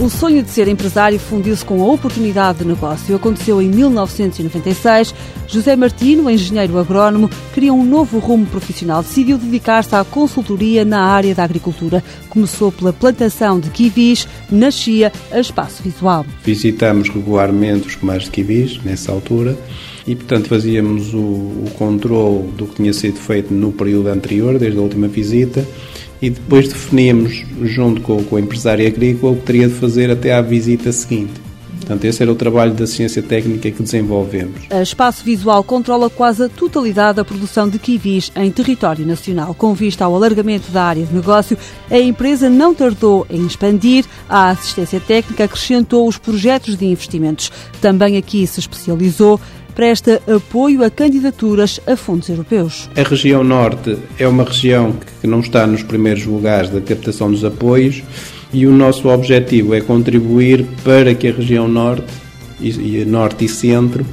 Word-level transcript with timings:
O 0.00 0.08
sonho 0.08 0.42
de 0.42 0.48
ser 0.48 0.66
empresário 0.66 1.18
fundiu-se 1.18 1.62
com 1.62 1.82
a 1.82 1.92
oportunidade 1.92 2.60
de 2.60 2.64
negócio. 2.64 3.14
Aconteceu 3.14 3.60
em 3.60 3.68
1996. 3.68 5.14
José 5.46 5.76
Martino, 5.76 6.30
engenheiro 6.30 6.78
agrónomo, 6.78 7.28
queria 7.52 7.70
um 7.70 7.84
novo 7.84 8.18
rumo 8.18 8.46
profissional. 8.46 9.02
Decidiu 9.02 9.36
dedicar-se 9.36 9.94
à 9.94 10.02
consultoria 10.02 10.86
na 10.86 11.02
área 11.02 11.34
da 11.34 11.44
agricultura. 11.44 12.02
Começou 12.30 12.72
pela 12.72 12.94
plantação 12.94 13.60
de 13.60 13.68
kiwis, 13.68 14.26
nascia 14.50 15.12
a 15.30 15.38
Espaço 15.38 15.82
Visual. 15.82 16.24
Visitamos 16.42 17.10
regularmente 17.10 17.88
os 17.88 17.94
comares 17.94 18.24
de 18.24 18.30
kiwis, 18.30 18.82
nessa 18.82 19.12
altura, 19.12 19.54
e, 20.06 20.16
portanto, 20.16 20.48
fazíamos 20.48 21.12
o, 21.12 21.18
o 21.18 21.70
controle 21.76 22.48
do 22.52 22.66
que 22.66 22.76
tinha 22.76 22.94
sido 22.94 23.18
feito 23.18 23.52
no 23.52 23.70
período 23.70 24.08
anterior, 24.08 24.58
desde 24.58 24.78
a 24.78 24.82
última 24.82 25.08
visita, 25.08 25.62
e 26.20 26.30
depois 26.30 26.68
definíamos, 26.68 27.44
junto 27.62 28.00
com, 28.00 28.22
com 28.24 28.36
o 28.36 28.38
empresário 28.38 28.86
agrícola, 28.86 29.32
o 29.32 29.36
que 29.36 29.42
teria 29.42 29.68
de 29.68 29.74
fazer 29.74 30.10
até 30.10 30.34
à 30.34 30.42
visita 30.42 30.92
seguinte. 30.92 31.40
Portanto, 31.90 32.04
esse 32.04 32.22
era 32.22 32.30
o 32.30 32.36
trabalho 32.36 32.72
da 32.72 32.86
ciência 32.86 33.20
técnica 33.20 33.68
que 33.68 33.82
desenvolvemos. 33.82 34.60
A 34.70 34.80
Espaço 34.80 35.24
Visual 35.24 35.64
controla 35.64 36.08
quase 36.08 36.44
a 36.44 36.48
totalidade 36.48 37.16
da 37.16 37.24
produção 37.24 37.68
de 37.68 37.80
kiwis 37.80 38.30
em 38.36 38.48
território 38.48 39.04
nacional. 39.04 39.54
Com 39.54 39.74
vista 39.74 40.04
ao 40.04 40.14
alargamento 40.14 40.70
da 40.70 40.84
área 40.84 41.04
de 41.04 41.12
negócio, 41.12 41.58
a 41.90 41.98
empresa 41.98 42.48
não 42.48 42.72
tardou 42.72 43.26
em 43.28 43.44
expandir. 43.44 44.04
A 44.28 44.50
assistência 44.50 45.00
técnica 45.00 45.42
acrescentou 45.44 46.06
os 46.06 46.16
projetos 46.16 46.76
de 46.76 46.86
investimentos. 46.86 47.50
Também 47.80 48.16
aqui 48.16 48.46
se 48.46 48.60
especializou 48.60 49.40
presta 49.70 50.20
apoio 50.26 50.84
a 50.84 50.90
candidaturas 50.90 51.80
a 51.86 51.96
fundos 51.96 52.28
europeus. 52.28 52.90
A 52.96 53.02
região 53.02 53.42
norte 53.44 53.96
é 54.18 54.26
uma 54.26 54.44
região 54.44 54.94
que 55.20 55.26
não 55.26 55.40
está 55.40 55.66
nos 55.66 55.82
primeiros 55.82 56.24
lugares 56.26 56.70
da 56.70 56.80
captação 56.80 57.30
dos 57.30 57.44
apoios 57.44 58.02
e 58.52 58.66
o 58.66 58.72
nosso 58.72 59.08
objetivo 59.08 59.74
é 59.74 59.80
contribuir 59.80 60.66
para 60.84 61.14
que 61.14 61.28
a 61.28 61.32
região 61.32 61.68
norte 61.68 62.06
e, 62.60 63.04
norte 63.04 63.44
e 63.44 63.48
centro 63.48 64.04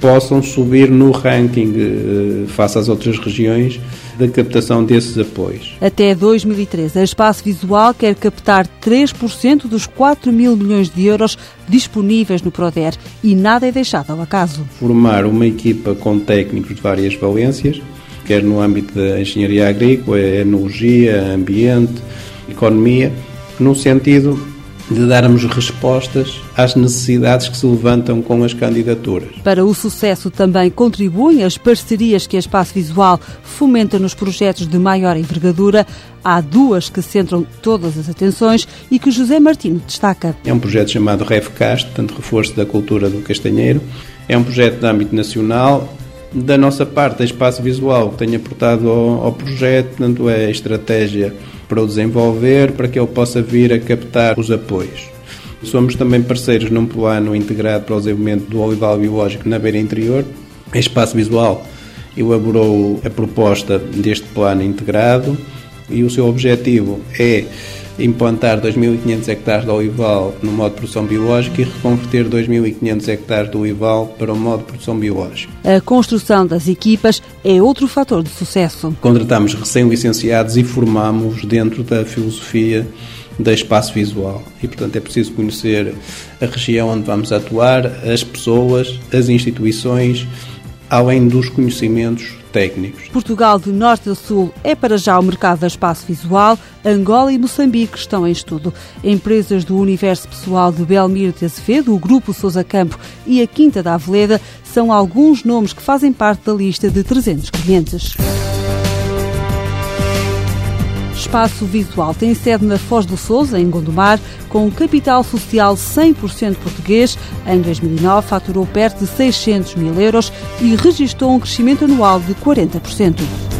possam 0.00 0.42
subir 0.42 0.90
no 0.90 1.10
ranking 1.10 1.74
eh, 1.76 2.46
face 2.48 2.78
às 2.78 2.88
outras 2.88 3.18
regiões 3.18 3.80
da 4.18 4.28
captação 4.28 4.84
desses 4.84 5.16
apoios. 5.18 5.76
Até 5.80 6.14
2013, 6.14 6.98
a 6.98 7.04
Espaço 7.04 7.44
Visual 7.44 7.94
quer 7.94 8.14
captar 8.14 8.66
3% 8.82 9.66
dos 9.66 9.86
4 9.86 10.32
mil 10.32 10.56
milhões 10.56 10.90
de 10.90 11.06
euros 11.06 11.38
disponíveis 11.68 12.42
no 12.42 12.50
PRODER 12.50 12.94
e 13.22 13.34
nada 13.34 13.66
é 13.66 13.72
deixado 13.72 14.10
ao 14.10 14.20
acaso. 14.20 14.64
Formar 14.78 15.24
uma 15.24 15.46
equipa 15.46 15.94
com 15.94 16.18
técnicos 16.18 16.74
de 16.74 16.82
várias 16.82 17.14
valências, 17.14 17.80
quer 18.26 18.42
no 18.42 18.60
âmbito 18.60 18.94
da 18.94 19.20
engenharia 19.20 19.68
agrícola, 19.68 20.20
enologia, 20.20 21.22
ambiente, 21.34 22.02
economia, 22.48 23.12
no 23.58 23.74
sentido 23.74 24.51
de 24.90 25.06
darmos 25.06 25.44
respostas 25.44 26.40
às 26.56 26.74
necessidades 26.74 27.48
que 27.48 27.56
se 27.56 27.66
levantam 27.66 28.20
com 28.20 28.42
as 28.44 28.52
candidaturas. 28.52 29.30
Para 29.42 29.64
o 29.64 29.74
sucesso 29.74 30.30
também 30.30 30.70
contribuem 30.70 31.44
as 31.44 31.56
parcerias 31.56 32.26
que 32.26 32.36
a 32.36 32.40
Espaço 32.40 32.74
Visual 32.74 33.20
fomenta 33.42 33.98
nos 33.98 34.14
projetos 34.14 34.66
de 34.66 34.78
maior 34.78 35.16
envergadura. 35.16 35.86
Há 36.24 36.40
duas 36.40 36.88
que 36.88 37.02
centram 37.02 37.46
todas 37.62 37.98
as 37.98 38.08
atenções 38.08 38.66
e 38.90 38.98
que 38.98 39.10
José 39.10 39.40
Martino 39.40 39.82
destaca. 39.86 40.36
É 40.44 40.52
um 40.52 40.58
projeto 40.58 40.90
chamado 40.90 41.24
REFCAST, 41.24 41.86
portanto, 41.86 42.14
Reforço 42.14 42.54
da 42.54 42.64
Cultura 42.64 43.08
do 43.08 43.20
Castanheiro. 43.22 43.80
É 44.28 44.36
um 44.36 44.44
projeto 44.44 44.78
de 44.80 44.86
âmbito 44.86 45.14
nacional, 45.14 45.96
da 46.34 46.56
nossa 46.56 46.86
parte, 46.86 47.22
a 47.22 47.24
Espaço 47.24 47.62
Visual 47.62 48.10
que 48.10 48.24
tem 48.24 48.34
aportado 48.34 48.88
ao, 48.88 49.26
ao 49.26 49.32
projeto, 49.32 49.96
tanto 49.98 50.28
é 50.30 50.46
a 50.46 50.50
estratégia 50.50 51.34
para 51.72 51.82
o 51.84 51.86
desenvolver, 51.86 52.72
para 52.72 52.86
que 52.86 52.98
ele 52.98 53.06
possa 53.06 53.40
vir 53.40 53.72
a 53.72 53.78
captar 53.78 54.38
os 54.38 54.50
apoios. 54.50 55.08
Somos 55.62 55.94
também 55.94 56.20
parceiros 56.22 56.70
num 56.70 56.84
plano 56.84 57.34
integrado 57.34 57.86
para 57.86 57.96
o 57.96 57.98
desenvolvimento 57.98 58.50
do 58.50 58.60
olival 58.60 58.98
biológico 58.98 59.48
na 59.48 59.58
beira 59.58 59.78
interior. 59.78 60.22
A 60.70 60.78
Espaço 60.78 61.16
Visual 61.16 61.66
elaborou 62.14 63.00
a 63.02 63.08
proposta 63.08 63.78
deste 63.78 64.26
plano 64.34 64.62
integrado 64.62 65.34
e 65.88 66.02
o 66.02 66.10
seu 66.10 66.26
objetivo 66.26 67.00
é 67.18 67.44
implantar 67.98 68.60
2.500 68.60 69.28
hectares 69.28 69.64
de 69.64 69.70
olival 69.70 70.34
no 70.42 70.50
modo 70.50 70.70
de 70.70 70.76
produção 70.76 71.04
biológica 71.04 71.60
e 71.60 71.64
reconverter 71.64 72.28
2.500 72.28 73.08
hectares 73.08 73.50
de 73.50 73.56
olival 73.56 74.06
para 74.18 74.32
o 74.32 74.36
modo 74.36 74.60
de 74.60 74.64
produção 74.64 74.98
biológica. 74.98 75.52
A 75.64 75.80
construção 75.80 76.46
das 76.46 76.68
equipas 76.68 77.22
é 77.44 77.60
outro 77.60 77.86
fator 77.86 78.22
de 78.22 78.30
sucesso. 78.30 78.96
Contratamos 79.00 79.54
recém-licenciados 79.54 80.56
e 80.56 80.64
formamos 80.64 81.44
dentro 81.44 81.82
da 81.82 82.04
filosofia 82.04 82.86
da 83.38 83.52
espaço 83.52 83.94
visual. 83.94 84.42
E, 84.62 84.68
portanto, 84.68 84.96
é 84.96 85.00
preciso 85.00 85.32
conhecer 85.32 85.94
a 86.40 86.46
região 86.46 86.88
onde 86.88 87.04
vamos 87.04 87.32
atuar, 87.32 87.86
as 87.86 88.22
pessoas, 88.22 88.98
as 89.12 89.28
instituições, 89.28 90.26
além 90.92 91.26
dos 91.26 91.48
conhecimentos 91.48 92.34
técnicos. 92.52 93.08
Portugal 93.08 93.58
de 93.58 93.72
norte 93.72 94.10
a 94.10 94.14
sul 94.14 94.52
é 94.62 94.74
para 94.74 94.98
já 94.98 95.18
o 95.18 95.22
mercado 95.22 95.60
da 95.60 95.66
espaço 95.66 96.04
visual. 96.06 96.58
Angola 96.84 97.32
e 97.32 97.38
Moçambique 97.38 97.96
estão 97.96 98.28
em 98.28 98.30
estudo. 98.30 98.74
Empresas 99.02 99.64
do 99.64 99.78
universo 99.78 100.28
pessoal 100.28 100.70
de 100.70 100.84
Belmiro 100.84 101.32
de 101.32 101.46
Azevedo, 101.46 101.94
o 101.94 101.98
Grupo 101.98 102.34
Sousa 102.34 102.62
Campo 102.62 102.98
e 103.26 103.40
a 103.40 103.46
Quinta 103.46 103.82
da 103.82 103.94
Aveleda 103.94 104.38
são 104.62 104.92
alguns 104.92 105.44
nomes 105.44 105.72
que 105.72 105.80
fazem 105.80 106.12
parte 106.12 106.44
da 106.44 106.52
lista 106.52 106.90
de 106.90 107.02
300 107.02 107.48
clientes. 107.48 108.14
Espaço 111.22 111.64
Visual 111.64 112.12
tem 112.14 112.34
sede 112.34 112.64
na 112.64 112.76
Foz 112.76 113.06
do 113.06 113.16
Sousa, 113.16 113.58
em 113.58 113.70
Gondomar, 113.70 114.18
com 114.48 114.66
um 114.66 114.70
capital 114.70 115.22
social 115.22 115.74
100% 115.76 116.56
português. 116.56 117.16
Em 117.46 117.60
2009 117.60 118.26
faturou 118.26 118.66
perto 118.66 118.98
de 118.98 119.06
600 119.06 119.76
mil 119.76 119.94
euros 120.00 120.32
e 120.60 120.74
registrou 120.74 121.32
um 121.32 121.38
crescimento 121.38 121.84
anual 121.84 122.18
de 122.18 122.34
40%. 122.34 123.51